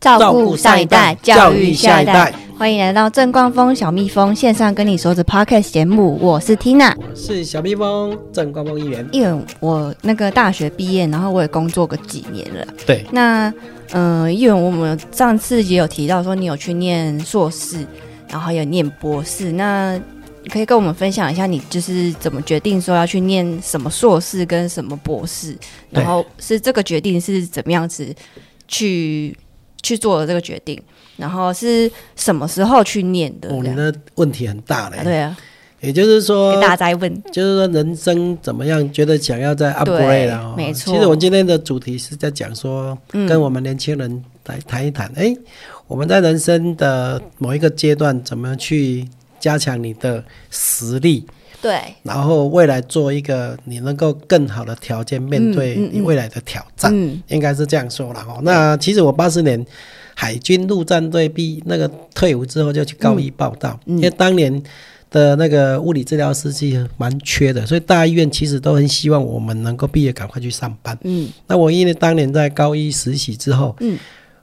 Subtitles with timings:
[0.00, 2.32] 照顾上一代，教育下一代。
[2.58, 9.06] 欢迎来到正光峰小蜜蜂线上跟你说的 podcast 节目，我是 Tina，我是小蜜蜂正光峰议员。
[9.12, 12.66] 因为我那个大学毕业，然后我也工作个几年了。
[12.86, 13.52] 对，那
[13.92, 17.86] 嗯，因为我们上次也有提到说你有去念硕士，
[18.28, 20.00] 然后还有念博士，那
[20.50, 25.54] 可以跟我们分享一下，你就是怎么决定说要去念什么硕士跟什么博士，
[25.90, 28.14] 然后是这个决定是怎么样子
[28.66, 29.36] 去
[29.82, 30.80] 去做了这个决定。
[31.16, 33.50] 然后是什么时候去念的？
[33.56, 35.00] 你的问题很大嘞。
[35.04, 35.36] 对啊，
[35.80, 38.90] 也就是说，大家在问，就是说人生怎么样？
[38.90, 40.54] 觉得想要在 upgrade 啊？
[40.56, 40.94] 没错。
[40.94, 42.96] 其实我今天的主题是在讲说，
[43.28, 45.12] 跟我们年轻人来谈一谈。
[45.14, 45.36] 哎，
[45.86, 49.06] 我们在人生的某一个阶段，怎么去
[49.38, 51.26] 加强你的实力？
[51.60, 51.80] 对。
[52.02, 56.92] 然后未来做一个你能够更好的条件面对你未来的挑战，
[57.28, 58.40] 应该是这样说了哦。
[58.42, 59.66] 那其实我八十年。
[60.12, 64.62] 海军陆战队毕那个退伍之后就去高一报道，因为当年
[65.10, 70.98] 的那个物理治疗师是蛮缺的，所以大医院其实都很希望我们能够毕业赶快去上班。
[71.04, 73.98] 嗯，那我因为当年在高一实习之后，嗯。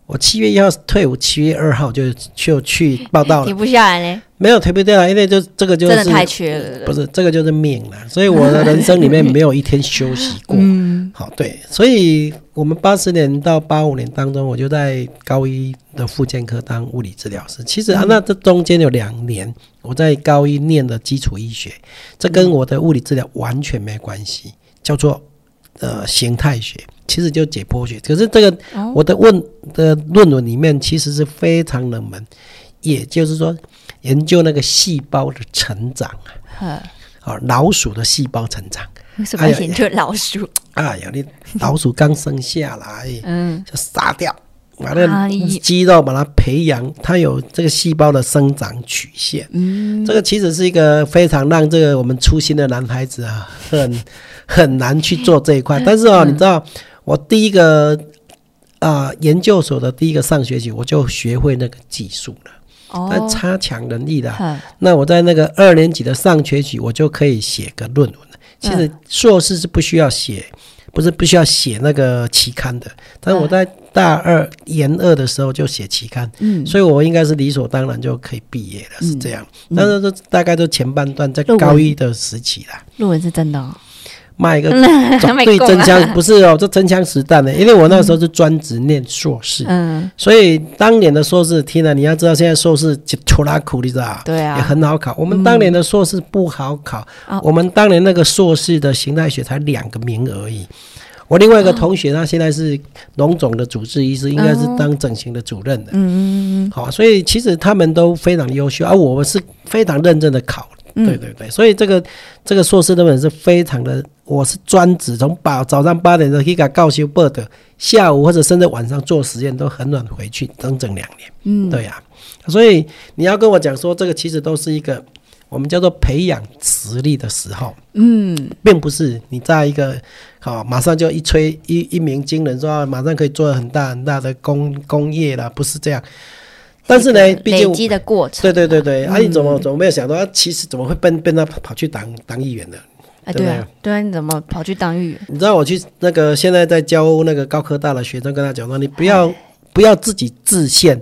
[0.07, 3.45] 我七月一号退伍，七月二号就就去报道了。
[3.45, 4.21] 停不下来呢？
[4.37, 6.85] 没有停不下来，因为就这个就是真的太缺了。
[6.85, 10.55] 不是这个就是命了，所以我的人生里面没有一天休息过。
[10.59, 17.61] 嗯，好，对，所以我们八十年到八五年当中，我就在高一的复健科当物理治疗师。
[17.65, 21.73] 其实啊，那这中间有两年我在高一念的基础医学，
[22.17, 25.21] 这跟我的物理治疗完全没关系，叫做
[25.79, 26.79] 呃形态学。
[27.07, 28.57] 其实就解剖学，可是这个
[28.93, 32.25] 我的问的论文里面其实是非常冷门，
[32.81, 33.55] 也就是说
[34.01, 36.09] 研究那个细胞的成长
[36.59, 36.83] 啊，
[37.21, 38.85] 啊老鼠的细胞成长，
[39.17, 40.47] 为什么研究老鼠？
[40.73, 41.23] 哎呀，你
[41.59, 44.35] 老鼠刚生下来，嗯，就杀掉。
[44.79, 45.27] 把那
[45.59, 49.49] 肌肉把它培养，它有这个细胞的生长曲线。
[49.51, 54.03] 嗯，这个其实是一个非常让这个我们粗心的男孩子啊，很
[54.45, 55.81] 很难去做这一块。
[55.83, 56.63] 但是啊，你知道，
[57.07, 57.97] 我第一个
[58.79, 62.51] 啊研究所的第一个上学期，我就学会那个技术了。
[62.89, 64.59] 哦，那差强人意的。
[64.79, 68.37] 那我在那个二年级的上学期，我就可以写个论文了。
[68.59, 70.45] 其实硕士是不需要写。
[70.93, 73.63] 不是不需要写那个期刊的，但是我在
[73.93, 79.45] 大二研二的时候就写期刊，嗯，所以我应该是理所当然就可以毕业了，是这样。
[79.75, 82.83] 但是这大概都前半段在高一的时期啦。
[82.95, 83.77] 论文是真的。
[84.37, 84.69] 卖一个
[85.43, 95.15] 对真枪不是哦， 这真枪实弹的，因为我那时候是专职念硕士，嗯，所以当年的硕士，天呐你要知道，现在硕士就拖拉苦，你知道对啊，也很好考。
[95.17, 97.05] 我们当年的硕士不好考，
[97.41, 100.65] 我们当年那个硕士的形态学才两个名额而已。
[101.27, 102.79] 我另外一个同学，他现在是
[103.15, 110.69] 农总的主治医师，应该是当整形的主任的，嗯嗯嗯，好，所以其实他们都非常优秀，而我们是非常认真的考。
[110.95, 112.01] 对对对，所以这个
[112.43, 121.31] 这个硕士论文是非常的，我是专职从八早上八点钟可以给告修报的，下午或者甚至晚上做实验都很晚回去，整整两年。
[121.43, 122.03] 嗯，对呀，
[122.47, 125.01] 所以你要跟我讲说，这个其实都是一个
[125.47, 127.73] 我们叫做培养实力的时候。
[127.93, 129.95] 嗯，并不是你在一个
[130.39, 136.03] 好马上就一吹一一鸣惊人，说马上可以做很大很大的工工业了，不是这样。
[136.85, 142.77] 但是呢，毕竟累积的过程，对对对对，阿姨怎么怎么没有想到，其实怎么会奔奔他跑去当当议员的？
[143.27, 145.17] 哎，对啊，对啊，你怎么跑去当狱？
[145.27, 149.29] 你知道我去那个现在在教那个高科大的学生，跟他讲说，你不要
[149.73, 150.97] 不要自己自限，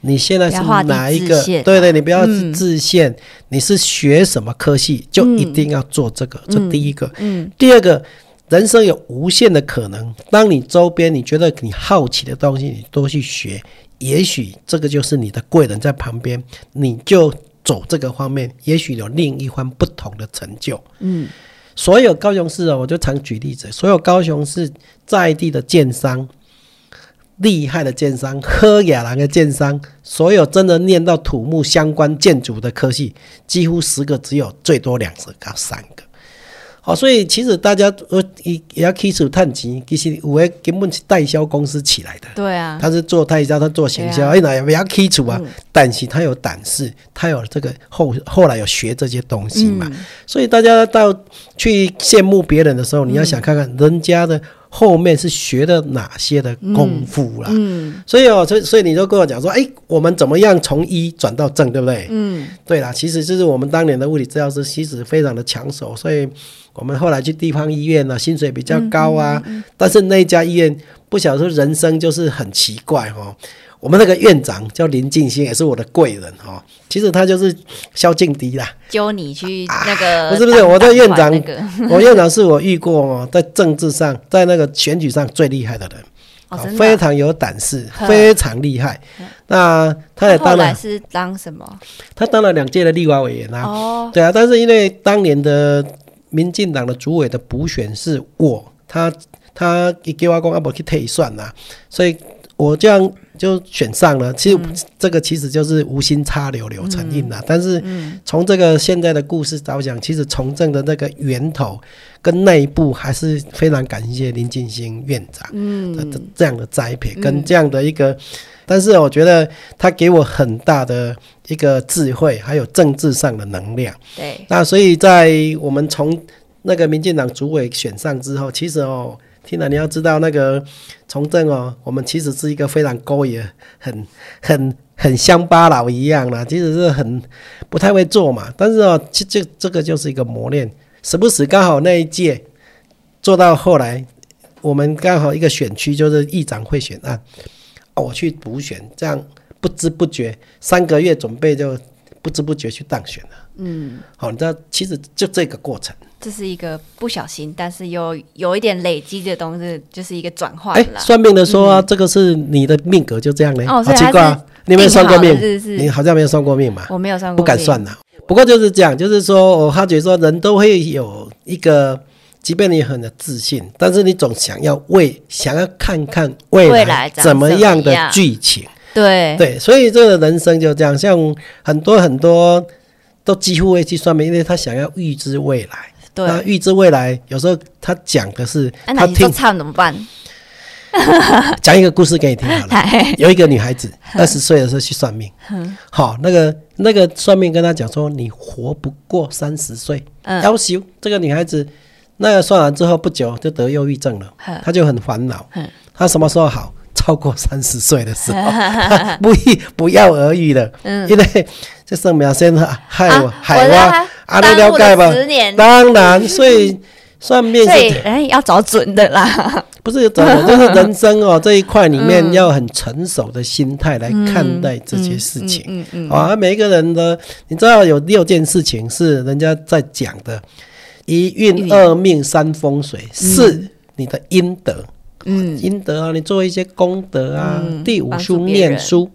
[0.00, 1.40] 你现在是哪一个？
[1.44, 3.14] 对对，你不要自限，
[3.50, 7.08] 你是学什么科系，就一定要做这个，这第一个。
[7.18, 8.02] 嗯，第二个，
[8.48, 13.62] 人生有无限的可能，当你周边你觉得你好奇的东西，你多去学。
[13.98, 16.42] 也许这个就是你的贵人在旁边，
[16.72, 17.30] 你就
[17.62, 20.82] 走这个方面，也许有另一番不同的成就。
[21.00, 21.28] 嗯，
[21.76, 24.70] 所有高雄市啊，我就常举例子，所有高雄市
[25.06, 26.28] 在地的建商，
[27.36, 33.14] 厉害的建商，喝雅兰的建商，所有真的念到土木相关建筑的科系，
[33.46, 36.02] 几乎十个只有最多两个到三个。
[36.80, 42.28] 好，所以其实大家呃也也要开始探钱，其实有诶根本是代销公司起来的。
[42.34, 45.40] 对啊，他是做代销，他做行销，哎，那也不要开始啊。
[45.70, 49.90] 但是他有胆识，他有这个后后来有学这些东西嘛。
[50.26, 51.14] 所以大家到
[51.56, 54.40] 去羡慕别人的时候，你要想看看人家的。
[54.72, 57.48] 后面是学的哪些的功夫啦？
[57.50, 62.06] 嗯，所以哦，所以所以你就跟我讲说，哎，我们怎么样从一转到正，对不对？
[62.08, 66.26] 嗯，对啦，其实就是我们当年的物理治疗师，其实非常的抢手，所以
[66.72, 69.42] 我们后来去地方医院呢，薪水比较高啊。
[69.76, 70.74] 但是那家医院
[71.08, 73.34] 不晓得说人生就是很奇怪哦。
[73.80, 76.62] 我们那个院长叫林静心，也是我的贵人哈。
[76.88, 77.54] 其实他就是
[77.94, 81.32] 萧敬迪啦，教你去那个不是不是，我的院长，
[81.90, 86.04] 我院长是我遇过哦，在政治上，在那个选举上最厉害的人。
[86.76, 89.00] 非常有胆识，非常厉害。
[89.46, 91.78] 那他也当了是当什么？
[92.16, 93.62] 他当了两届的立法委员啊。
[93.62, 94.32] 哦，对啊。
[94.34, 95.84] 但是因为当年的
[96.30, 99.12] 民进党的主委的补选是我，他
[99.54, 101.54] 他一给我讲啊，不去退算啦，
[101.88, 102.16] 所以
[102.56, 103.00] 我这样
[103.40, 104.30] 就选上了。
[104.34, 104.58] 其实
[104.98, 107.40] 这个其实就是无心插柳柳成荫呐。
[107.46, 107.82] 但是
[108.22, 111.80] 从这个现在的故事着想，其实从政的那个源头。
[112.22, 115.96] 跟内部还是非常感谢林进兴院长，嗯，
[116.34, 118.14] 这样的栽培跟这样的一个，
[118.66, 119.48] 但是我觉得
[119.78, 121.16] 他给我很大的
[121.48, 123.94] 一个智慧，还有政治上的能量。
[124.14, 126.14] 对，那所以在我们从
[126.60, 129.16] 那个民进党主委选上之后，其实哦，
[129.50, 130.64] 听了你要知道那个
[131.08, 133.44] 从政哦，我们其实是一个非常高也
[133.80, 134.06] 很
[134.40, 137.20] 很很乡巴佬一样啦，其实是很
[137.68, 140.70] 不太会做嘛，但是哦，这这这个就是一个磨练。
[141.02, 142.40] 时不时刚好那一届
[143.20, 144.06] 做到后来，
[144.60, 147.20] 我们刚好一个选区就是议长会选案，
[147.96, 149.20] 我去补选，这样
[149.60, 151.76] 不知不觉三个月准备就
[152.22, 153.30] 不知不觉去当选了。
[153.56, 160.72] 嗯，好，你知道其实就这个过程，这是一个不小心，但是又有一点累积的东西，就是一个转化。
[160.72, 165.38] 哎，算命的说这个是你的命格就这样嘞，好奇怪啊，你没有算过命？
[165.78, 166.86] 你好像没有算过命嘛？
[166.88, 167.96] 我没有算过，不敢算呐。
[168.26, 171.98] 不过就是这样，就是说我发觉说人都会有一个，
[172.42, 178.64] 即便你很有自信，但是你总想要为想要看看未来怎么样的剧情。
[178.92, 181.16] 对对，所以这个人生就这样，像
[181.62, 182.64] 很多很多
[183.24, 185.78] 都几乎会去算命，因为他想要预知未来。
[186.12, 189.94] 对，预知未来有时候他讲的是他听唱怎么办？
[191.62, 192.84] 讲一个故事给你听好了。
[193.16, 195.30] 有一个女孩子 二十岁的时候去算命，
[195.88, 200.04] 好，那个那个算命跟她讲说你活不过三十岁，
[200.42, 201.64] 要求这个女孩子，
[202.16, 204.34] 那个算完之后不久就得忧郁症了，
[204.64, 205.48] 她就很烦恼。
[205.94, 206.74] 她什么时候好？
[206.92, 208.38] 超过三十岁的时候，
[209.22, 210.70] 不一不药而愈了。
[211.08, 211.46] 因为
[211.90, 212.56] 这生命先
[212.86, 215.12] 害我海蛙，啊，你了解吧？
[215.56, 216.78] 当然，所以。
[217.22, 217.70] 算命是
[218.02, 219.62] 哎，要找准的啦。
[219.84, 225.62] 不是找准，就是人生哦这一块里面要很成熟的心态来看待这些事情。
[225.66, 230.40] 嗯嗯啊，每一个人的，你知道有六件事情是人家在讲的：
[231.04, 234.82] 一运、二命、三风水、四你的阴德。
[235.26, 237.62] 嗯，阴德啊，你做一些功德啊。
[237.84, 239.10] 第五书念书。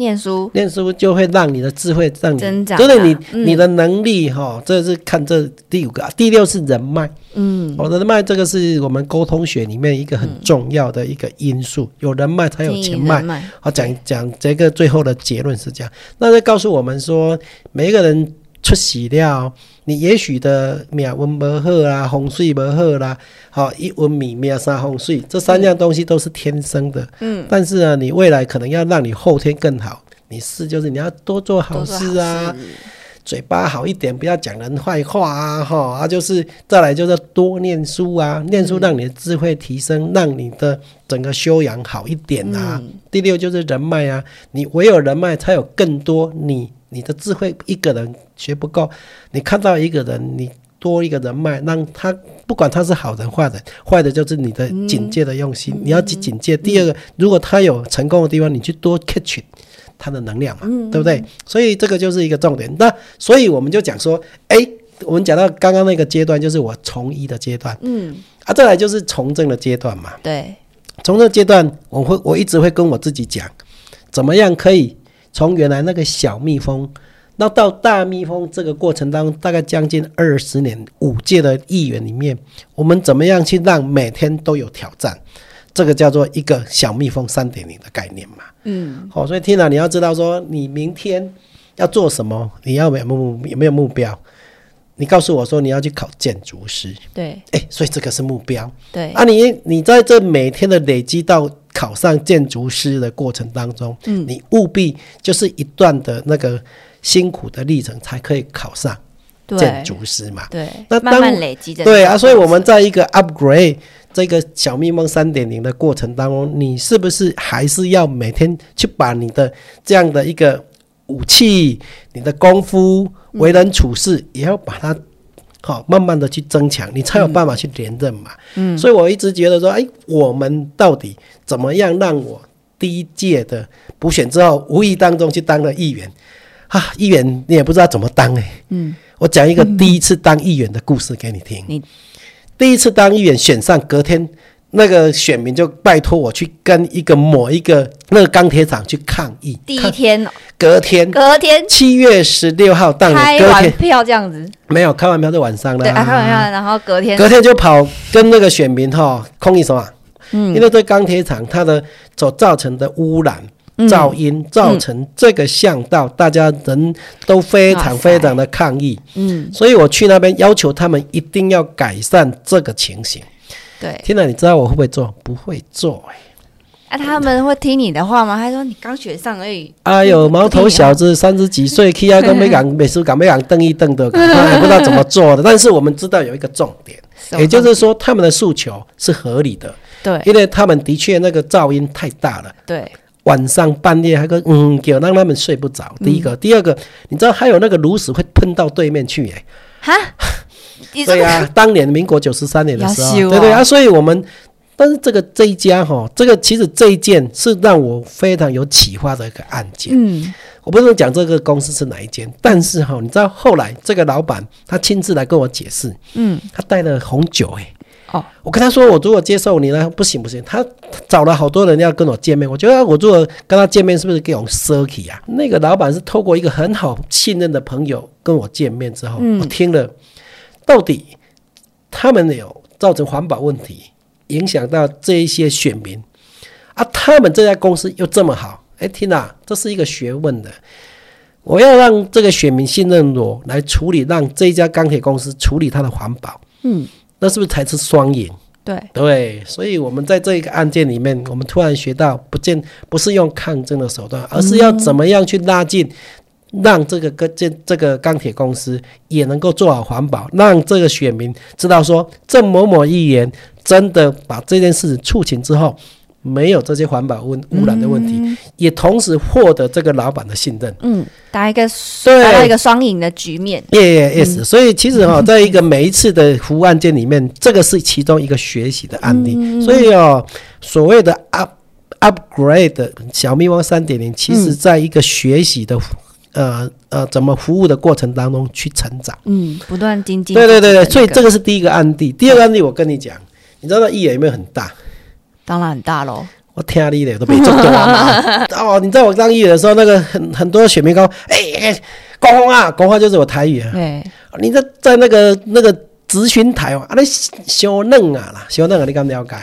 [0.00, 4.60] 念书，念书就会让你的智慧让你增长，就是你你的能力哈。
[4.64, 7.08] 这是看这第五个，第六是人脉。
[7.34, 13.22] 嗯，我的人脉这个是我们沟通学里面一个很重要的一个因素，有人脉才有钱脉。
[13.60, 15.92] 好，讲讲这个最后的结论是这样。
[16.18, 17.38] 那就告诉我们说，
[17.72, 19.52] 每一个人出席料，
[19.90, 23.18] 你也许的命运不好啦，风水不好啦，
[23.50, 27.04] 好一文米命三风水，这三样东西都是天生的。
[27.18, 32.54] 嗯，但是呢，你未来可能要让你后天更好，你是就是你要多做好事啊。
[33.24, 35.64] 嘴巴好一点，不要讲人坏话啊！
[35.64, 42.80] 哈啊，就是再来就是多念书啊，念书让你的智慧提升，让你的整个修养好一点啊。
[43.10, 48.88] 第六就是人脉啊，你唯有人脉才有更多你你的智慧，一个人学不够，
[49.32, 52.14] 你看到一个人，你多一个人脉，让他
[52.46, 56.56] 不管他是好人坏人，坏的就是你的警戒的用心，你要去警戒。
[56.56, 59.40] 第二个，如果他有成功的地方，你去多 catch。
[60.02, 61.22] 他的能量嘛，对不对？
[61.44, 62.74] 所以这个就是一个重点。
[62.78, 64.18] 那所以我们就讲说，
[64.48, 64.56] 哎，
[65.04, 70.14] 我们讲到刚刚那个阶段，就是我从医的阶段，嗯，啊，再来就是从政的阶段嘛。
[70.22, 70.54] 对，
[71.04, 73.46] 从政阶段，我会我一直会跟我自己讲，
[74.10, 74.96] 怎么样可以
[75.32, 76.88] 从原来那个小蜜蜂，
[77.36, 82.36] 那到大蜜蜂这个过程当中，大概将近二十年五届的议员里面，
[82.74, 85.18] 我们怎么样去让每天都有挑战？
[85.72, 88.44] 这个叫做一个小蜜蜂三点零的概念嘛。
[88.64, 91.32] 嗯，好，所以 Tina，你要知道说，你明天
[91.76, 94.18] 要做什么，你要有目有没有目标？
[94.96, 99.12] 你告诉我说你要去考建筑师，对，哎，所以这个是目标，对。
[99.12, 106.60] 啊，你你在这每天的累积到考上建筑师的过程当中，嗯，你务必就是一段的那个
[107.02, 108.96] 辛苦的历程才可以考上
[109.58, 110.68] 建筑师嘛，对。
[110.88, 113.76] 那慢慢累积的，对啊，所以我们在一个 upgrade。
[114.12, 119.52] 这个小蜜蜂三点零的过程当中，你是不是还是要每天去把你的
[119.84, 120.64] 这样的一个
[121.06, 121.78] 武器、
[122.12, 124.92] 你的功夫、为人处事，也要把它
[125.62, 128.30] 好慢慢的去增强，你才有办法去连任嘛。
[128.54, 132.40] 嗯，所以我一直觉得说，哎，我们到底怎么样让我
[132.78, 136.10] 第一届的补选之后，无意当中去当了议员。
[136.68, 138.52] 啊，议员你也不知道怎么当哎。
[138.68, 138.94] 嗯。
[139.18, 141.62] 我讲一个第一次当议员的故事给你听。
[141.68, 141.82] 你
[142.56, 144.26] 第一次当议员选上，隔天
[144.72, 149.58] 那个选民就拜托我去跟一个某一个那个钢铁厂去抗议。
[149.66, 154.48] 第一天，隔天，隔天七月十六号当开完票这样子。
[154.68, 155.84] 没有开完票是晚上了。
[155.84, 159.88] 对，开完票，然后隔天，隔天就跑跟那个选民哈抗议什么？
[160.32, 161.82] 嗯，因为这钢铁厂它的
[162.16, 163.42] 所造成的污染。
[163.88, 169.00] 噪音造成这个巷道，大家人都非常非常的抗议。
[169.14, 173.22] 嗯，所以我去那边要求他们一定要改善这个情形。
[173.80, 175.14] 对，天哪，你知道我会不会做？
[175.24, 176.16] 不会做哎。
[176.90, 178.36] 啊他们会听你的话吗？
[178.36, 179.72] 他说你刚学上而已。
[179.84, 185.42] 哎呦，毛头小子，三十几岁，去啊，跟没敢，美术敢没敢瞪一瞪的，也不知道怎么做的。
[185.42, 186.98] 但是我们知道有一个重点，
[187.38, 189.72] 也就是说他们的诉求是合理的。
[190.02, 192.52] 对，因为他们的确那个噪音太大了。
[192.66, 192.90] 对。
[193.24, 195.94] 晚上半夜还个嗯叫让他们睡不着。
[196.02, 196.76] 第一个，第二个，
[197.10, 199.44] 你知道还有那个炉石会喷到对面去哎。
[199.82, 199.92] 哈，
[201.04, 204.24] 对啊，当年民国九十三年的时候，对对啊，所以我们，
[204.76, 209.92] 但是这个这一家哈，这个其实这一件是让我非常有启发的一个案件。
[209.94, 210.32] 嗯，
[210.64, 217.72] 我不能讲这个公司是哪一间，但是哈，你知道后来这个老板他亲自来跟我解释，嗯，他带了红酒哎。
[218.12, 220.42] 哦，我跟他说，我如果接受你呢，不行不行。
[220.44, 220.66] 他
[221.06, 225.22] 找了好多人要跟我见面，我觉得我如果跟他见面，是不是给我 s i r k y 啊？
[225.28, 229.88] 那个老板是透过一个很好信任的朋友跟我见面之后，我听了，
[230.64, 231.16] 到底
[231.90, 233.84] 他们有造成环保问题，
[234.28, 236.02] 影响到这一些选民
[236.74, 236.84] 啊？
[236.92, 240.50] 他们这家公司又这么好，哎，听啊，这是一个学问的。
[241.42, 246.86] 我要让这个选民信任我来处理，让这一家钢铁公司处理它的环保，嗯。
[247.22, 248.30] 那是不是才是双赢？
[248.64, 255.90] 对对，所以我们在这一个案件里面，我们突然学到，不见不是用抗争的手段，而是要怎么样去拉近，
[256.62, 263.30] 让这个跟这这个钢铁公司也能够做好环保，让这个选民知道说，郑某某议员
[263.64, 265.76] 真的把这件事促成之后。
[266.22, 270.76] 没有这些环保问污染的问题，也同时获得这个老板的信任。
[270.82, 271.66] 嗯，达一个
[272.04, 273.64] 达到一个双赢的局面。
[273.70, 279.64] Yes，所以其实哈，在一个每一次的服务案件里面，这个是其中一个学习的案例。
[279.64, 280.22] 所以哦，
[280.60, 281.52] 所谓的 up
[282.00, 285.80] upgrade 小蜜蜂三点零，其实在一个学习的
[286.32, 289.16] 呃呃怎么服务的过程当中去成长。
[289.24, 290.34] 嗯，不断精进。
[290.34, 292.12] 对对对对，所以这个是第一个案例。
[292.12, 293.16] 第二个案例，我跟你讲，
[293.60, 294.72] 你知道那一眼有没有很大？
[295.44, 296.24] 当然很大喽！
[296.54, 297.64] 我听你的都没做多
[298.58, 298.78] 哦。
[298.80, 301.80] 你知道我当议员的时候，那个很很多选民讲：“哎，
[302.18, 304.04] 国风啊，国话就是我台语啊。”对，
[304.40, 305.74] 你在在那个那个
[306.08, 309.36] 咨询台啊，那小嫩啊啦，小嫩啊，你敢了解？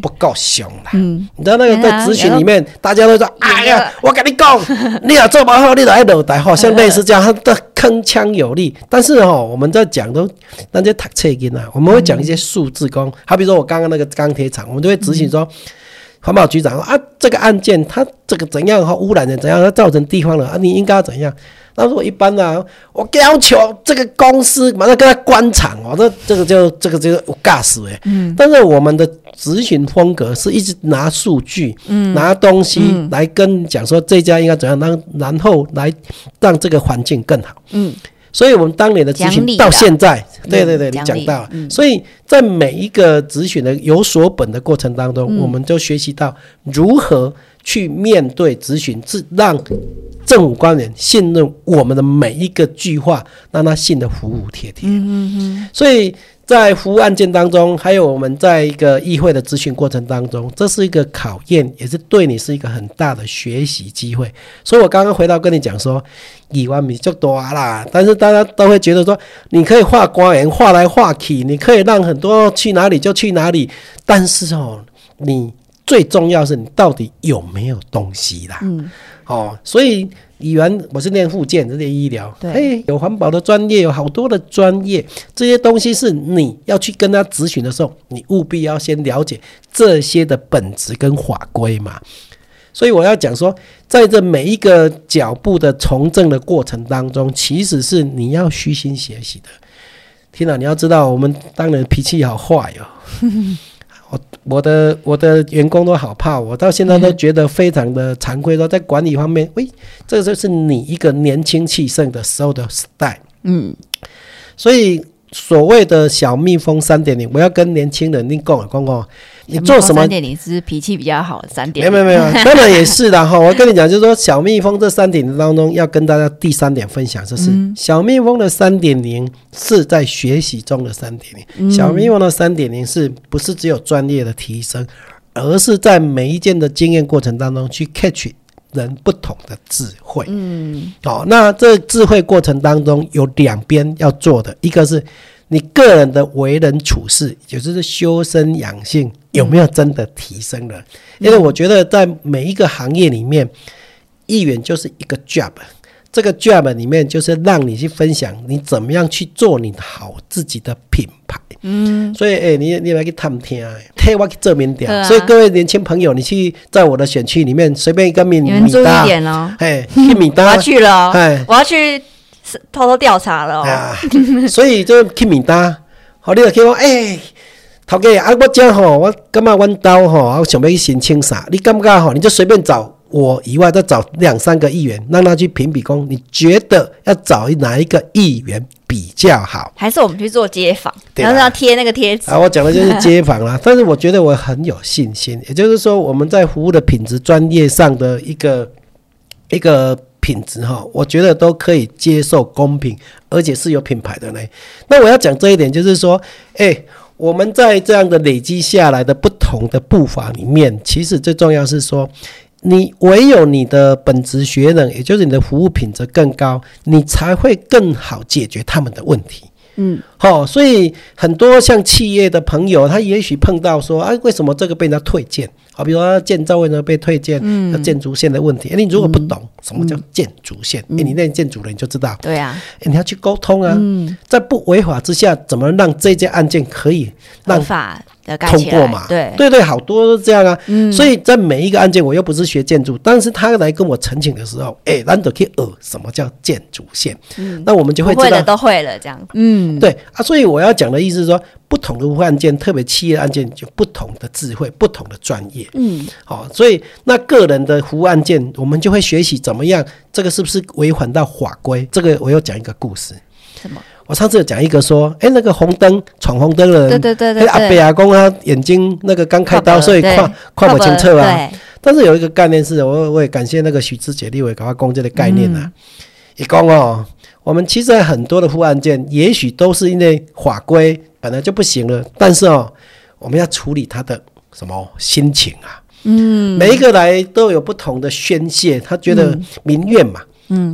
[0.00, 0.90] 不够凶啦。
[0.94, 4.58] 嗯，你知道那个在咨询里面，大家都说：“哎呀，我跟你讲，
[5.04, 8.74] 你要做不好，你来落台。”好像类似这样，他的铿锵有力。
[8.88, 10.28] 但是哦，我们在讲都
[10.70, 13.12] 那些读册经啊，我们会讲一些数字工。
[13.26, 15.46] 好比说我刚刚那个钢铁厂，我们就会执行说，
[16.20, 21.32] 环保局长啊，这个案件他这个怎样哈污染的怎样，它造成地方了啊，你应该怎样？
[21.74, 28.00] 那如果一般呢，我要求这个公司马上跟他关厂哦，这这个就这个就我尬死哎。
[28.04, 28.34] 嗯。
[28.36, 35.92] 但是我们的咨询风格是一直拿数据，嗯，拿东西来跟讲说这家应该怎样，然然后来
[36.40, 37.54] 让这个环境更好。
[37.72, 37.92] 嗯。
[38.34, 47.30] 所以我们当年的咨询到现在，对对对，你讲到，所以在每一个咨询的有所本的过程当中，我们就学习到如何
[47.62, 49.56] 去面对咨询，是让
[50.24, 54.88] 政府官员信任我们的每一个句话，让他信得服服帖帖。
[54.88, 55.68] 嗯嗯。
[55.72, 56.14] 所以
[56.44, 64.32] 在服务案件当中，还有我们在一个议会的咨询过程当中，这是一个考验，也是对你是一个很大的学习机会。
[64.64, 66.02] 所以我刚刚回到跟你讲说。
[66.54, 69.18] 一万米就多啦，但是大家都会觉得说，
[69.52, 73.70] 你可以画光源，画来画去，你可以让很多去哪里就去哪里，
[74.04, 74.84] 但是哦，
[75.16, 75.50] 你
[75.84, 78.58] 最重要是你到底有没有东西啦？
[78.62, 78.90] 嗯，
[79.26, 80.08] 哦，所以
[80.38, 89.40] 语言我是念附件，这些医疗，对，有环保的专业，有好多的专业，这些东西是你要去跟他咨询的时候，你务必要先了解
[89.72, 92.00] 这些的本质跟法规嘛。
[92.72, 93.54] 所以我要讲说，
[93.86, 99.48] 在这每一个脚步的从政的过程当中，其实是你要虚心学习的。
[100.32, 102.86] 天哪，你要知道，我们当然脾气好坏哦。
[104.12, 108.58] 我我的我的员工都好怕我，到现在都觉得非常的惭愧。
[108.58, 109.66] 说在管理方面，喂，
[110.06, 113.18] 这就是你一个年轻气盛的时候的时代。
[113.44, 113.74] 嗯，
[114.54, 115.02] 所以
[115.32, 119.08] 所谓的小蜜蜂三点零，我要跟年轻人你讲啊，讲讲。
[119.46, 120.02] 你做什么？
[120.02, 123.38] 三点零是脾气比较好，三点没有没有没有， 当然也是的哈。
[123.38, 131.70] 我跟你讲，就是说小蜜蜂这三点零当中，要跟大家第三点分享，就是小蜜蜂的三点零是在学习中的三点零。
[131.70, 134.86] 小蜜蜂的三点零是不是只有专业的提升，
[135.34, 138.28] 而是在每一件的经验过程当中去 catch
[138.72, 140.24] 人不同的智慧。
[140.28, 145.02] 嗯，好，那这智慧过程当中有两边要做的，一个是。
[145.52, 150.82] 你个人的为人处事，也就是修身养性，有没有真的提升了？
[151.18, 153.46] 因为我觉得在每一个行业里面，
[154.24, 155.50] 议员就是一个 job，
[156.10, 161.38] 这个 job 里面就是让你去分享你怎么样去做你好自己的品牌。
[161.60, 163.62] 嗯，所以哎，你你来去探听，
[163.94, 165.04] 替我去证明点。
[165.04, 169.06] 所以各位年轻朋友，你去在我的选区里面随便一个米米搭，
[169.58, 172.02] 哎，去米搭，我要去了，哎，我要去。
[172.70, 175.76] 偷偷调查了哦，所以就去名单，
[176.20, 177.18] 好，你就去讲，哎，
[177.86, 181.46] 头家啊，我讲吼，我感觉阮兜吼，我想要去申请啥？
[181.50, 189.72] 你感觉吼，你就随便找我以外再找两三个议员，让他去评比工，你觉得要找哪一个议员比较好？
[189.76, 192.30] 还是我们去做街访，然后要贴那个贴纸？
[192.30, 193.60] 啊，我讲的就是街访啦。
[193.62, 198.70] 但是我觉得我很有信心，也就是说我们在服务的品质、专业上的一个
[199.50, 199.98] 一个。
[200.22, 202.96] 品质哈，我觉得都可以接受，公平，
[203.28, 204.40] 而且是有品牌的呢。
[204.88, 206.18] 那我要讲这一点，就是说，
[206.56, 206.84] 哎，
[207.16, 212.08] 我们在这样的累积下来的不同的步伐里面，其实最重要是说，
[212.60, 219.46] 你唯有你的本职学能，也就是你的服务品质更高，你才会更好解决他们的问题。
[219.74, 225.50] 嗯，好，所以很多像企业的朋友，他也许碰到说，哎，为什么这个被人家推荐？
[225.74, 227.40] 好，比如说建造为什么被推荐？
[227.42, 228.68] 嗯，建筑线的问题。
[228.68, 232.16] 哎，你如果不懂什么叫建筑线，哎，你练建筑的你就知道。
[232.20, 233.78] 对啊，哎，你要去沟通啊，
[234.28, 237.10] 在不违法之下，怎么让这件案件可以
[237.44, 238.02] 让法？
[238.24, 239.04] 通过嘛？
[239.08, 240.56] 对对对，好多都这样啊。
[240.66, 247.16] 嗯，所以在每一个案件，我又不是学建筑，但是他来跟我澄清的时候，哎，难得可以呃，什么叫建筑线？
[247.36, 249.20] 嗯，那我们就会知道都会了这样。
[249.34, 255.66] 嗯，对啊，所以我要讲的意思是说，不同的案件，特别企业案件，就不同的智慧，不同的专业。
[255.74, 261.88] 嗯，好，所以那个人的服务案件，我们就会学习怎么样，这个是不是违反到法规？
[261.90, 263.14] 这个我要讲一个故事。
[263.60, 263.80] 什么？
[264.06, 271.50] 我上次有讲一个说，哎，那个红灯闯红灯的人，对对对对，阿北阿公他眼睛那个刚开刀，所以看看不清楚啊。
[271.80, 275.70] 但是有一个概念是，我我也感谢那个许志杰立委给他公这个概念啊。
[276.36, 277.04] 一公哦，
[277.42, 282.72] 我们其实很多的副案件，也许都是因为法规本来就不行了，但是哦，
[283.18, 284.20] 我们要处理他的
[284.52, 285.82] 什么心情啊？
[286.04, 290.20] 嗯，每一个来都有不同的宣泄，他觉得民怨嘛。
[290.20, 290.26] 嗯，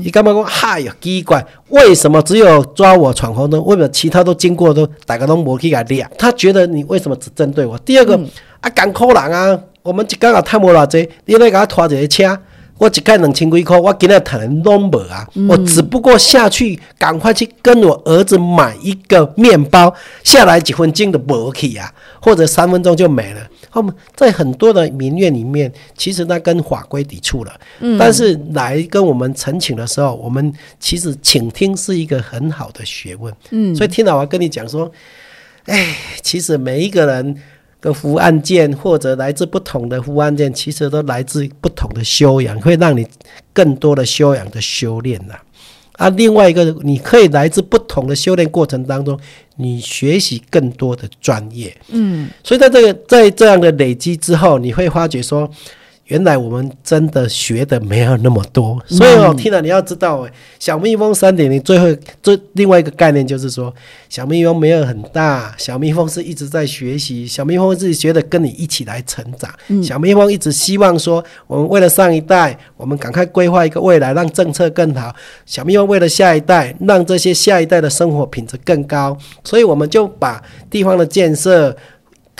[0.02, 0.44] 你干嘛讲？
[0.44, 3.64] 嗨呀，奇怪，为什么只有抓我闯红灯？
[3.64, 7.78] 为什么其他都经过都大家都无去甲掠他觉得你为什么只针对我？
[7.78, 8.18] 第二个
[8.60, 12.38] 啊，艰苦人啊，我们一刚也贪无偌济，你来甲我拖一个车。
[12.78, 15.28] 我一盖两千几块，我今日谈的拢无啊！
[15.48, 23.40] 我只不过下去赶快去跟我儿子买一个面包，下来几分钟都无去啊，或者三分钟就没了。
[23.68, 27.52] 后面在很多的民怨里面，其实那跟法规抵触了。
[27.80, 33.34] 嗯，但是来跟我们陈请的时候，我们其实倾听是一个很好的学问。
[33.50, 34.90] 嗯，所以听到我跟你讲说，
[35.66, 37.36] 哎，其实每一个人。
[37.80, 43.06] 个服务案件，或者来自不同的服务案件，其实都来自不同的修养，会让你
[43.52, 45.34] 更多的修养的修炼呐。
[45.92, 49.18] 啊，另外一个，你可以来自不同的修炼过程当中，
[49.56, 51.76] 你学习更多的专业。
[51.88, 55.50] 嗯，所以在这个在这样的累积之后，你会发觉说。
[56.08, 60.26] 原来我们真的学的没有那么多，所以哦，听了你要知道，
[60.58, 61.86] 小蜜蜂三点零最后
[62.22, 63.72] 最另外一个概念就是说，
[64.08, 69.50] 小蜜蜂没有很大，小蜜蜂是一直在学习，小蜜蜂自己觉得跟你一起来成长，
[69.82, 81.76] 小蜜蜂一直希望说，我们为了上一代，我们赶快规划一个未来，让政策更好，小蜜蜂为了下一代，让这些下一代的生活品质更高，所以我们就把地方的建设。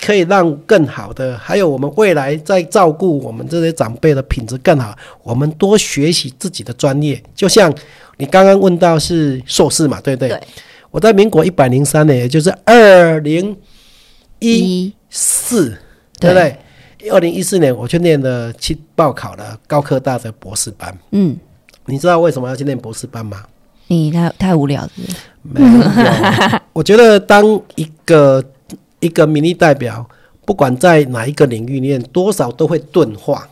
[0.01, 4.97] 可以让更好的，还有我们未来在照顾我们这些长辈的品质更好。
[5.23, 7.73] 我们多学习自己的专业，就像
[8.17, 10.29] 你刚刚问到是硕士嘛，对不对？
[10.29, 10.41] 对。
[10.91, 13.57] 我在民国一百零三年，也就是二零
[14.39, 15.77] 一四，
[16.19, 16.57] 对不对？
[17.11, 20.97] 二零一四年我去念的去报考了高科大的博士班。
[21.11, 21.37] 嗯。
[21.87, 23.45] 你知道为什么要去念博士班吗？
[23.89, 24.91] 你太太无聊了。
[25.43, 26.61] 没有。
[26.73, 28.43] 我觉得当一个。
[29.01, 30.09] 一个民意代表，
[30.45, 33.49] 不管在哪一个领域里面，多少都会钝化。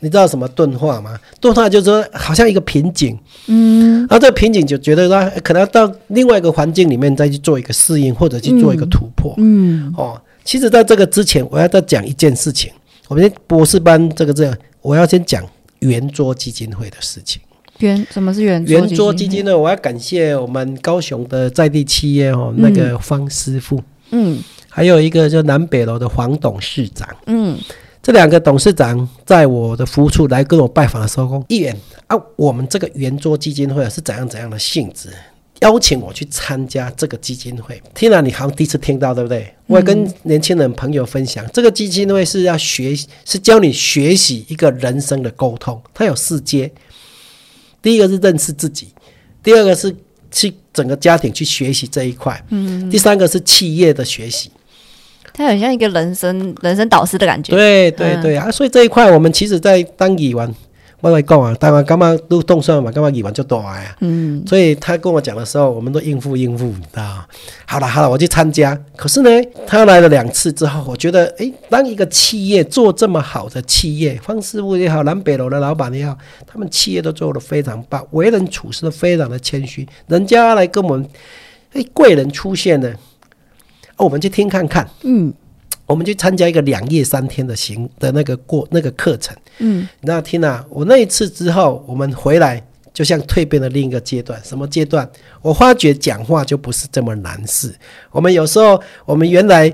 [0.00, 1.16] 你知道什么钝化吗？
[1.40, 12.72] 钝化就是说，好像一个瓶颈，嗯，然后这个瓶颈就觉得说，可能到另外一个环境里面再去做一个适应，或者去做一个突破，嗯，哦，其实，在这个之前，我要再讲一件事情。
[13.06, 15.44] 我们博士班这个这样，我要先讲
[15.78, 17.40] 圆桌基金会的事情。
[17.78, 19.56] 圆什么是圆圆桌基金呢？
[19.56, 24.38] 我要感谢我们高雄的在地企业哦，那个方师傅，嗯，
[24.74, 27.58] 还有一个就南北楼的黄董事长，嗯，
[28.02, 35.10] 这两个董事长在我的服务处来跟我拜访的时候，说：“议员啊，我们这个圆桌基金会是怎样怎样的性质？”
[35.60, 39.54] 邀请我去参加这个基金会，听了你好像第一次听到，对不对？
[39.66, 42.92] 我也跟年轻人朋友分享，这个基金会是要学，
[43.24, 45.80] 是教你学习一个人生的沟通。
[45.94, 46.68] 它有四阶，
[47.80, 48.88] 第一个是认识自己，
[49.40, 49.94] 第二个是
[50.32, 54.50] 去整个家庭去学习这一块，嗯，第三个是企业的学习，
[55.34, 57.52] 它很像一个人生人生导师的感觉。
[57.52, 60.52] 对对对啊，所以这一块我们其实在当语完。
[61.00, 63.96] 我来讲啊，台湾干嘛都动算嘛，干嘛语文就大呀。
[63.98, 67.26] 嗯，所以他跟我讲的时候，我们都应付应付，你知道
[67.66, 68.80] 好了好了，我去参加。
[68.94, 69.28] 可是呢，
[69.66, 76.16] 他来了两次之后，我觉得，哎，当一个企业做这么好的企业，方师傅也好，南北楼的老板也好，
[76.46, 79.84] 他们企业都做得非常棒，为人处事都非常的谦虚。
[80.06, 81.04] 人家来跟我们，
[81.72, 82.94] 哎，贵人出现了，
[83.96, 84.88] 我们去听看看。
[85.02, 85.32] 嗯。
[85.84, 94.40] 我们去参加一个两夜三天的行的那个过那个课程，嗯，那听啊，我那一次之后，我们回来就像蜕变的另一个阶段。
[94.42, 95.06] 什么阶段？
[95.42, 97.74] 我发觉讲话就不是这么难事。
[98.10, 99.70] 我们有时候，我们原来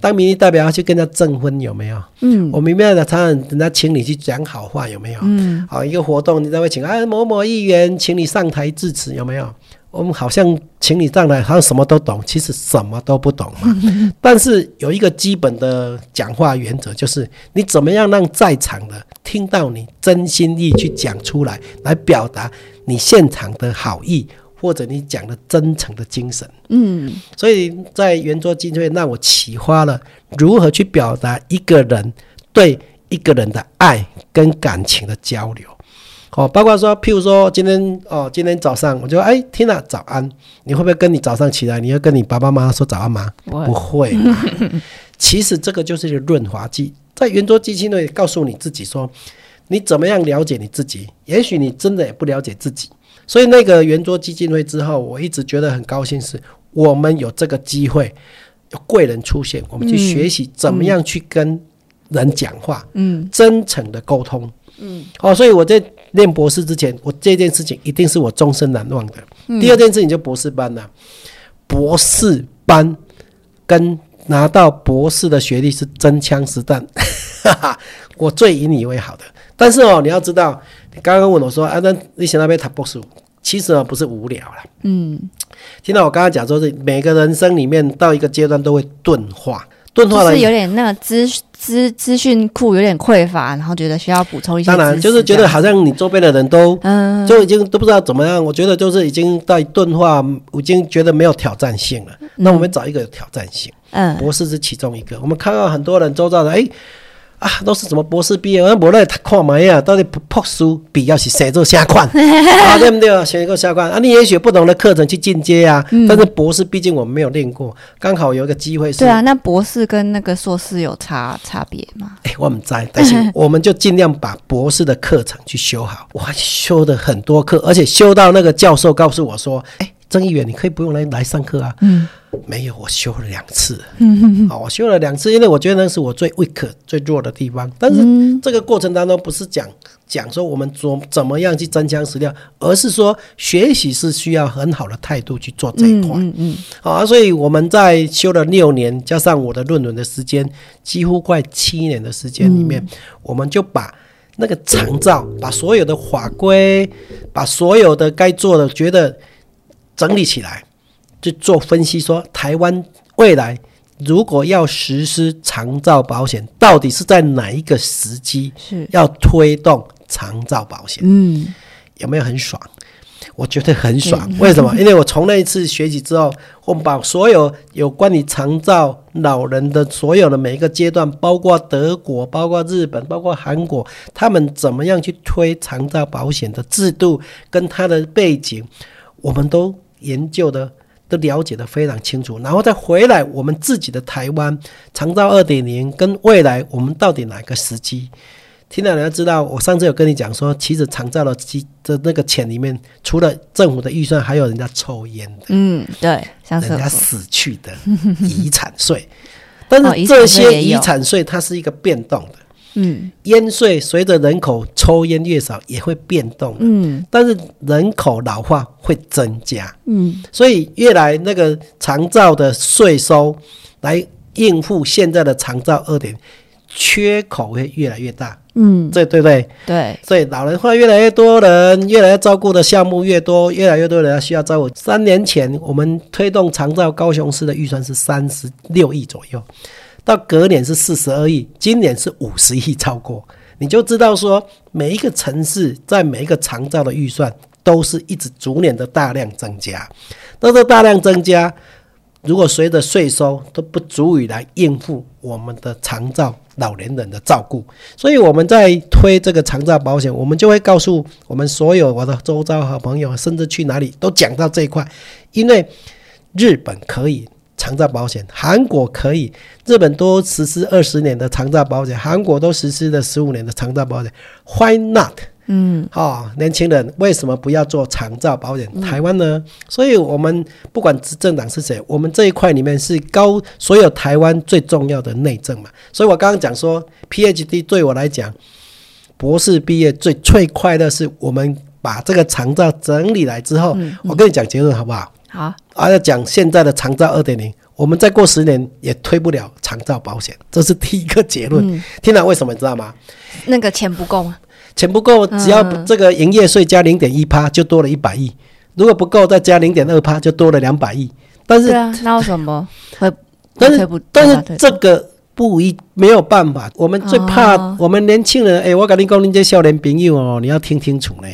[0.00, 2.02] 当民意代表要去跟人家证婚，有没有？
[2.20, 5.20] 嗯，我明白的，常常人家请你去讲好话，有没有？
[5.22, 9.52] 嗯，好，一个活动，你才会请啊某某议员，请你上台致辞，有没有？
[9.98, 13.76] 我们好像请你上来，好像什么都懂，其实什么都不懂嘛。
[14.22, 22.48] 但是有一个基本的讲话原则，就是你怎么样让在场的听到你真心意去讲出来，来表达
[22.84, 24.24] 你现场的好意，
[24.60, 26.48] 或者你讲的真诚的精神。
[26.68, 30.00] 嗯，所以在圆桌基金会让我启发了
[30.36, 32.12] 如何去表达一个人
[32.52, 35.66] 对一个人的爱跟感情的交流。
[36.36, 40.28] 哦，包括说，譬如说，今天哦，今天早上我就哎，听了早安，
[40.64, 43.32] 你会不会跟你早上起来，你要跟你爸爸妈妈说早安吗？
[43.44, 44.16] 不会。
[45.18, 49.10] 其实这个就是一个润滑剂，在圆桌基金会告诉你自己说，
[49.68, 51.08] 你怎么样了解你自己？
[51.24, 52.88] 也许你真的也不了解自己。
[53.26, 58.14] 所以那个圆桌基金会之后，我一直觉得很高兴，是我们有这个机会，
[58.70, 61.60] 有贵人出现，我们去学习怎么样去跟
[62.10, 64.50] 人讲话，嗯，真诚的沟通。
[64.78, 69.14] 嗯，哦，所以我在念博士之前，我这件事情一定是我终身难忘的。
[69.60, 70.90] 第二件事情就博士班了，
[71.66, 72.96] 博士班
[73.66, 76.86] 跟拿到博士的学历是真枪实弹，
[78.16, 79.24] 我最以你为好的。
[79.56, 80.60] 但是哦，你要知道，
[80.94, 83.00] 你刚刚问我说，啊，那你想那边读博士，
[83.42, 84.56] 其实啊不是无聊了。
[84.82, 85.20] 嗯，
[85.82, 89.66] 听到我刚刚讲说，是每个人生里面到一个阶段都会钝化。
[90.04, 94.70] 就是有点那个资资资讯库有点匮乏，然后觉得需要补充一些。
[94.70, 98.44] 当然，就是觉得好像你周边的人都，嗯，就已经都不知道怎么样。
[98.44, 102.12] 我觉得就是已经在钝化，已经觉得没有挑战性了。
[102.36, 105.18] 那我们找一个有挑战性，嗯，博士是其中一个。
[105.20, 106.64] 我们看到很多人周遭的，哎。
[107.38, 109.80] 啊，都是什么博士毕业，我无来看嘛呀？
[109.80, 112.78] 到底读书比要是写作下款 啊？
[112.78, 113.24] 对不对？
[113.24, 113.98] 写一个下款啊？
[113.98, 115.84] 你也许不同的课程去进阶啊。
[116.08, 118.98] 但是博士毕竟我们没有练过，刚好有一个机会是。
[118.98, 122.12] 对啊，那博士跟那个硕士有差差别吗？
[122.24, 126.08] 哎，我们在，但是我们就尽量把博士的课程去修好。
[126.12, 131.74] 我修的很多课，而且修到那个教授告诉我说：“哎。”曾议员，你可以不用来来上课啊。
[131.82, 132.08] 嗯，
[132.46, 133.82] 没有，我修了两次。
[133.98, 137.70] 嗯好，我修了两次，因为我觉得那是我最 weak、最弱的地方。
[137.78, 138.00] 但是
[138.40, 139.68] 这个过程当中，不是讲
[140.06, 146.12] 讲说我们怎怎么样去真枪实料，而是说学习是需要很好的态度去做这一块。
[146.16, 146.56] 嗯嗯。
[146.80, 150.48] 好啊，所以我们在修了六年，加上我的论文的时间，
[150.82, 152.82] 几乎快七年的时间里面，
[153.22, 153.92] 我们就把
[154.36, 156.88] 那个长照，把所有的法规，
[157.30, 159.14] 把所有的该做的，觉得。
[159.98, 160.62] 整理起来，
[161.20, 162.84] 就做分析，说台湾
[163.16, 163.58] 未来
[163.98, 171.02] 如果要实施长照保险，到底是在哪一个时机是要推动长照保险？
[171.04, 171.52] 嗯，
[171.96, 172.62] 有没有很爽？
[173.34, 174.32] 我觉得很爽。
[174.38, 174.72] 为什么？
[174.76, 176.32] 因为我从那一次学习之后，
[176.64, 183.84] 我们把所有有关于长照老人的所有的每一个阶段，包括德国、包括日本、包括韩国，
[184.14, 188.64] 他们怎么样去推长照保险的制度跟它的背景，
[189.16, 189.74] 我们都。
[190.00, 190.70] 研究的
[191.08, 194.56] 都了解的非常清楚，然后再回来我们自己的台湾
[194.92, 198.10] 长照二点零跟未来我们到底哪个时机？
[198.68, 207.72] 听到你要知道，我上次有跟你讲说，其实长照的机的那个钱里面，除了政府的预算，还有人家抽烟的，嗯，对，人家死去的
[208.20, 209.08] 遗产税。
[209.70, 212.34] 但是这些遗产税它是一个变动的。
[212.74, 216.56] 嗯，烟税随着人口抽烟越少也会变动。
[216.60, 219.74] 嗯，但是人口老化会增加。
[219.86, 223.34] 嗯，所以越来那个长照的税收
[223.80, 224.04] 来
[224.34, 226.16] 应付现在的长照二点，
[226.68, 228.38] 缺口会越来越大。
[228.60, 234.68] 嗯，这对不对对，所以老人化越来越多人，越来越照顾的项目越多，越来越多人需要照顾。
[234.74, 239.40] 三年前我们推动长照高雄市的预算是三十六亿左右。
[240.08, 243.22] 到隔年是四十二亿，今年是五十亿超过，
[243.58, 244.42] 你就知道说
[244.72, 247.30] 每一个城市在每一个长照的预算
[247.62, 249.86] 都是一直逐年的大量增加，
[250.38, 251.54] 但是大量增加，
[252.22, 257.62] 如果随着税收都不足以来应付我们的长照老年人的照顾，
[257.94, 264.90] 所以我们在推这个长照保险，我们就会告诉我们所有我的周遭好朋友，甚至去哪里都讲到这一块，
[265.32, 265.68] 因为
[266.32, 267.28] 日本可以。
[267.58, 269.30] 长照保险，韩国可以，
[269.66, 274.10] 日本都实施二十年的长照保险，韩国都实施了十五年的长照保险
[274.58, 275.18] ，Why not？
[275.50, 278.80] 嗯，好，年轻人为什么不要做长照保险？
[278.82, 279.42] 台湾呢？
[279.68, 285.70] 所以我们不管执政党是谁，我们这一块里面是高所有台湾最重要的内政嘛。
[285.92, 288.32] 所以我刚刚讲说，PhD 对我来讲，
[289.16, 295.10] 博士毕业最最快乐是我们把这个长照整理来之后，我跟你讲结论好不好？
[295.30, 301.82] 好，啊，要讲现在的长照二点零，我们再过十年也推不了长照保险，这是第一个结论。
[302.02, 302.92] 听了为什么你知道吗？
[303.46, 304.36] 那个钱不够吗？
[304.74, 308.28] 钱不够，只要这个营业税加零点一趴，就多了一百亿；
[308.74, 311.10] 如果不够，再加零点二趴，就多了两百亿。
[311.46, 312.66] 但是，那为什么
[312.98, 313.10] 会？
[313.56, 316.70] 但是，但是这个不一没有办法。
[316.76, 321.28] 我们最怕我们年轻人，哎，我跟你讲，你这少年朋友哦，你要听清楚呢。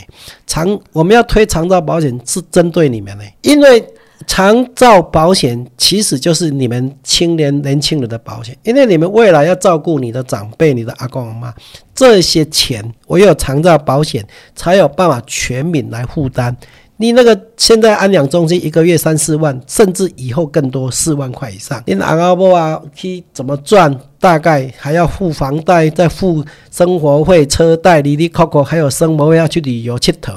[0.47, 3.85] 长我们要推长照保险是针对你们的，因为
[4.27, 11.55] 长照保险其实就是你们青年年轻人的保险，因为你们未来要照顾你的长辈、你的阿公阿妈，
[11.95, 16.57] 这些钱唯有长照保险才有办法全民来负担。
[16.97, 23.99] 你那个现在安养中心一个月三四万，甚至以后更多四万块以上，你阿公阿婆啊去怎么赚？
[24.21, 30.33] 大概还要付房贷，再付生活费、车贷、里里扣扣，还有生活费要去旅游去头，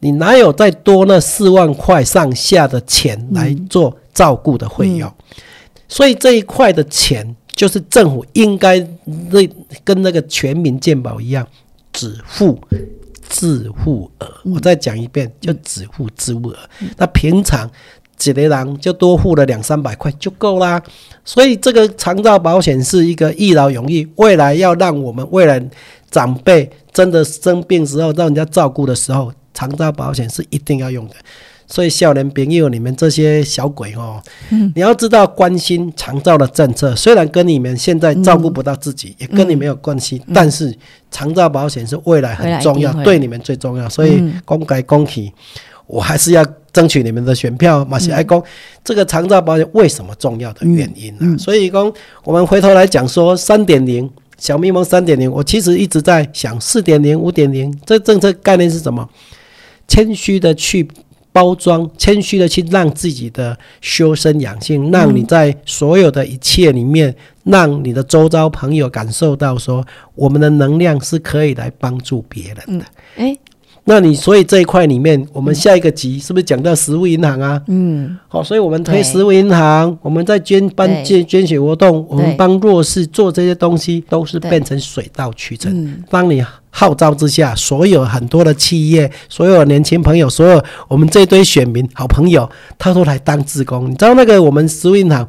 [0.00, 5.12] 你哪有再多那四万块上下的钱来做照顾的费用？
[5.88, 8.78] 所以这一块的钱，就是政府应该
[9.30, 9.48] 那
[9.84, 11.46] 跟那个全民健保一样，
[11.92, 12.58] 只付。
[13.30, 16.56] 自付额，我再讲一遍，就只付自付额。
[16.96, 17.70] 那平常
[18.16, 20.82] 几个人就多付了两三百块就够啦。
[21.26, 25.62] 所以这个长照保险是一个一劳永逸，未来要让我们未来
[26.10, 31.14] 长辈真的生病时候，让人家照顾的时候，长照保险是一定要用的。
[31.70, 34.18] 所以，少年朋友，你们这些小鬼哦，
[34.74, 40.74] 你要知道关心长照的政策，虽然跟你们现在照顾不到自己，也跟你没有关系，但是
[41.10, 43.86] 长照保险是未来很重要，对你们最重要。
[43.86, 45.30] 所以，公改公体，
[45.86, 47.84] 我还是要争取你们的选票。
[47.84, 48.42] 马西爱公，
[48.82, 51.36] 这个长照保险为什么重要的原因呢？
[51.36, 51.92] 所以，公
[52.24, 59.06] 我们回头来讲说三点零小蜜蜂三点零，我其实一直在想四点零、五点零，这政策概念是什么？
[59.88, 60.86] 谦虚的去。
[61.30, 72.84] 包装谦虚的去让自己的修身养性，让你在所有的一切里面，让你的周遭朋友感受到说，我们的能量是可以来帮助别人的。
[73.16, 73.38] 哎。
[73.88, 77.58] 那你所以这一块里面，我们下一个集是不是讲到食物银行啊？
[77.68, 86.04] 嗯，好，所以我们推食物银行，我们在捐帮捐捐血活动，我们帮弱势做这些东西，都是变成水到渠成。
[86.10, 92.46] 当你号召之下，所有很多的企业，所有年轻朋友，所有我们这堆选民好朋友，
[92.76, 93.90] 他都来当志工。
[93.90, 95.26] 你知道那个我们食物银行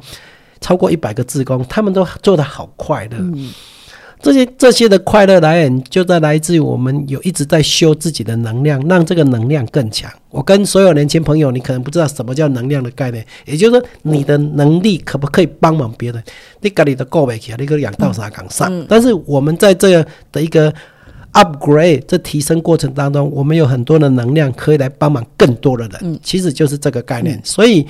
[0.60, 3.16] 超过一百个志工，他们都做的好快乐。
[4.22, 10.10] 这些这些的快乐来源，就在来自于我们有一直在修自己的能量，让这个能量更强。
[10.28, 16.22] 我跟所有年轻朋友，你可能不知道什么叫能量的概念，也就是说，你的能力可不可以帮忙别人？
[16.60, 17.56] 你家里的够不起啊？
[17.58, 18.70] 你个养到啥岗上。
[18.86, 20.72] 但是我们在这个的一个
[21.32, 26.20] upgrade 这提升过程当中，我们有很多的能量可以来帮忙更多的人。
[26.22, 27.40] 其实就是这个概念。
[27.42, 27.86] 所以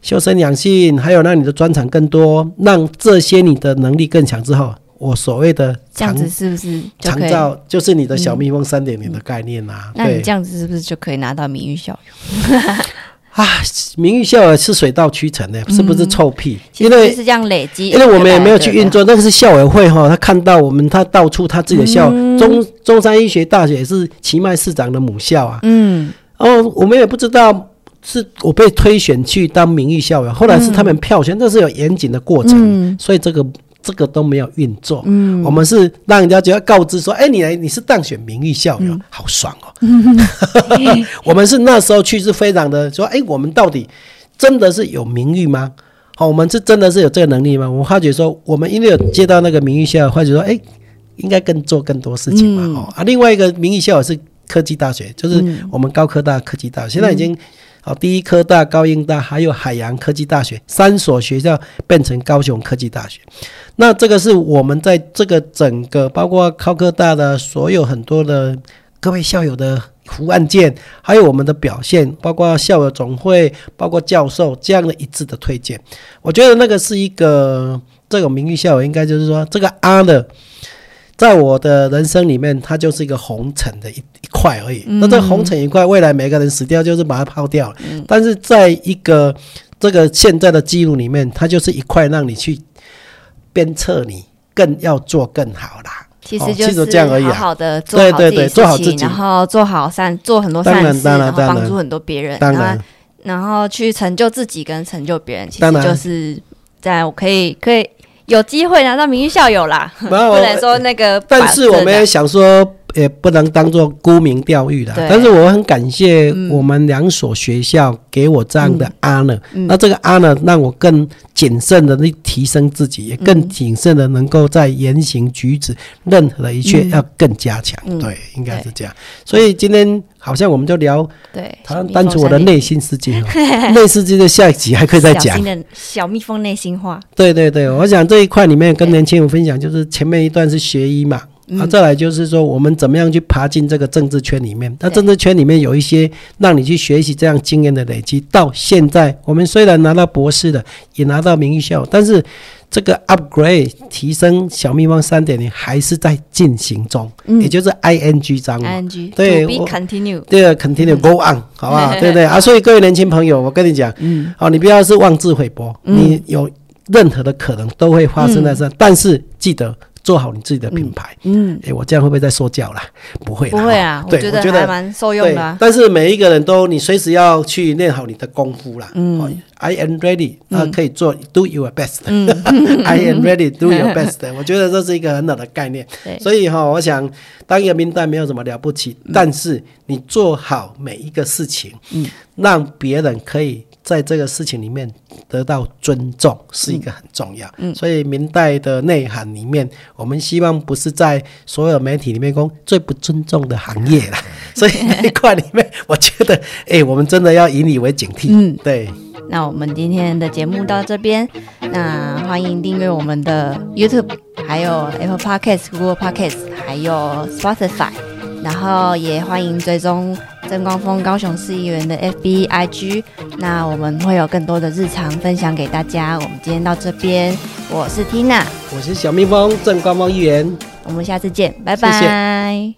[0.00, 4.74] 修身养性，还有让你的专长更多，让这些你的能力更强之后。
[4.98, 9.74] 我所谓的这样子是不是长照就是你的小蜜蜂三点零的概念呐？
[9.94, 11.98] 那你这样子是不是就可以拿到名誉效
[12.50, 12.60] 用？
[13.32, 13.46] 啊，
[13.96, 16.58] 名誉校友是水到渠成的，是不是臭屁？
[16.78, 25.60] 因为是这样累积，因为我们也没有去运作，那个是校委会哈，他看到我们，他到处他自己的校，中中山医学大学也是奇迈市长的母校啊。
[25.62, 27.66] 嗯，哦，我们也不知道。
[28.00, 33.44] 是我被推选去当名誉校友，后来是他们票选，这是有严谨的过程，所以这个
[33.82, 35.02] 这个都没有运作。
[35.06, 39.72] 嗯，我们是让人家就要告知说，哎，你来你是当选名誉校友，好爽哦。
[41.24, 43.88] 我们是那时候去是非常的说，哎，我们到底
[44.36, 45.72] 真的是有名誉吗？
[46.16, 47.70] 好，我们是真的是有这个能力吗？
[47.70, 50.58] 我发觉说，我们因为有接到那个名誉校友，发觉说，哎，
[51.16, 52.80] 应该更做更多事情嘛。
[52.80, 57.36] 哦啊，另外一个名誉校友是科技大学，就是我们高科大科技大学，现在已经。
[57.80, 63.20] 好，第一科大、高英大，还有海洋科技大学三所学校变成高雄科技大学。
[63.76, 68.56] 那这个是我们在这个整个包括高科大的所有很多的
[69.00, 75.80] 各位校友的服务案件，还有我们的表现，包括校友总会，包括教授这样的一致的推荐。
[76.20, 80.26] 我觉得那个是一个这种名誉校友，应该就是说这个阿的。
[81.18, 84.84] 在我的人生里面，它就是一个红尘的一一块而已。
[84.86, 87.76] 那这红尘一块，未来每个人死掉就是把它抛掉了。
[88.06, 89.34] 但是在一个
[89.80, 92.56] 这个现在的记录里面，它就是一块让你去
[93.52, 96.06] 鞭策你更要做更好啦。
[96.22, 97.24] 其实就是这样而已。
[97.24, 102.82] 好好的做好自己事情，然后做好善，做很多善事，然后帮助很多别人，然后
[103.24, 105.50] 然后去成就自己跟成就别人。
[105.50, 106.40] 其实就是
[106.80, 107.90] 在我可以可以。
[108.28, 111.20] 有机会拿到名誉校友啦， 不能说那个。
[111.26, 112.74] 但是我们也想说。
[112.98, 119.38] 也不能当做沽名钓誉的，但是我很感谢我们两所学校给我这样的 honor。
[119.52, 125.72] 那这个 honor 让我更谨慎的去提升自己，也更谨慎的能够在言行举止
[126.04, 127.78] 任何的一切要更加强。
[128.00, 128.92] 对，应该是这样。
[129.24, 133.22] 所以今天好像我们就聊，对，好像单纯我的内心世界，
[133.72, 135.38] 内世界的下一集还可以再讲。
[135.72, 136.98] 小蜜蜂内心话。
[137.14, 141.22] 对对对，我想这一块里面跟年轻人分享，就是前面一段是学医嘛。
[141.58, 144.76] 啊，再来就是说，我们怎么样去爬进这个政治圈里面？
[144.80, 148.20] 那政治圈里面有一些让你去学习这样经验的累积。
[148.30, 150.64] 到现在，我们虽然拿到博士的，
[150.96, 152.22] 也拿到名誉校，但是
[152.70, 158.68] 这个 upgrade 提升小蜜蜂三点零还是在进行中，也就是 ing 章嘛。
[158.68, 161.92] ing 对，continue 对，continue go on，好不好？
[162.00, 162.24] 对不对？
[162.24, 166.48] 啊，所以各位年轻朋友，我跟你讲，嗯，哦，你不要是妄自菲薄，你有
[166.88, 169.74] 任何的可能都会发生在这，但是记得。
[170.08, 172.82] 做好你自己的品牌，嗯，哎，我这样会不会在说教啦？
[173.26, 175.56] 不会，不会啊，我觉得还蛮受用的。
[175.60, 178.90] 但是每一个人都，你随时要去练好你的功夫啦。
[178.94, 181.98] 嗯，I am ready，那可以做，do your best。
[182.86, 184.16] I am ready，do your best。
[184.34, 185.86] 我觉得这是一个很好的概念。
[186.20, 187.06] 所以哈，我想
[187.46, 193.62] 当一个名单没有什么了不起，但是你做好每一个事情，嗯，让别人可以。
[193.88, 194.86] 在这个事情里面
[195.26, 204.18] 得到尊重是一个很重要，嗯，所以明代的内涵里面，我们希望不是在所有媒体里面讲最不尊重的行业啦，
[204.54, 208.90] 所以那一块里面，我觉得，哎，我们真的要以你为警惕，嗯，对。
[209.30, 211.26] 那我们今天的节目到这边，
[211.72, 214.10] 那欢迎订阅我们的 YouTube，
[214.46, 216.92] 还有 Apple Podcast、Google Podcast，还有
[217.38, 218.17] Spotify。
[218.42, 220.16] 然后也欢迎追踪
[220.48, 223.02] 曾光峰高雄市议员的 FBIG，
[223.38, 226.14] 那我们会有更多的日常分享给大家。
[226.16, 227.36] 我们今天到这边，
[227.70, 228.42] 我是 Tina，
[228.74, 232.77] 我是小蜜蜂郑光峰议员，我们下次见，拜拜。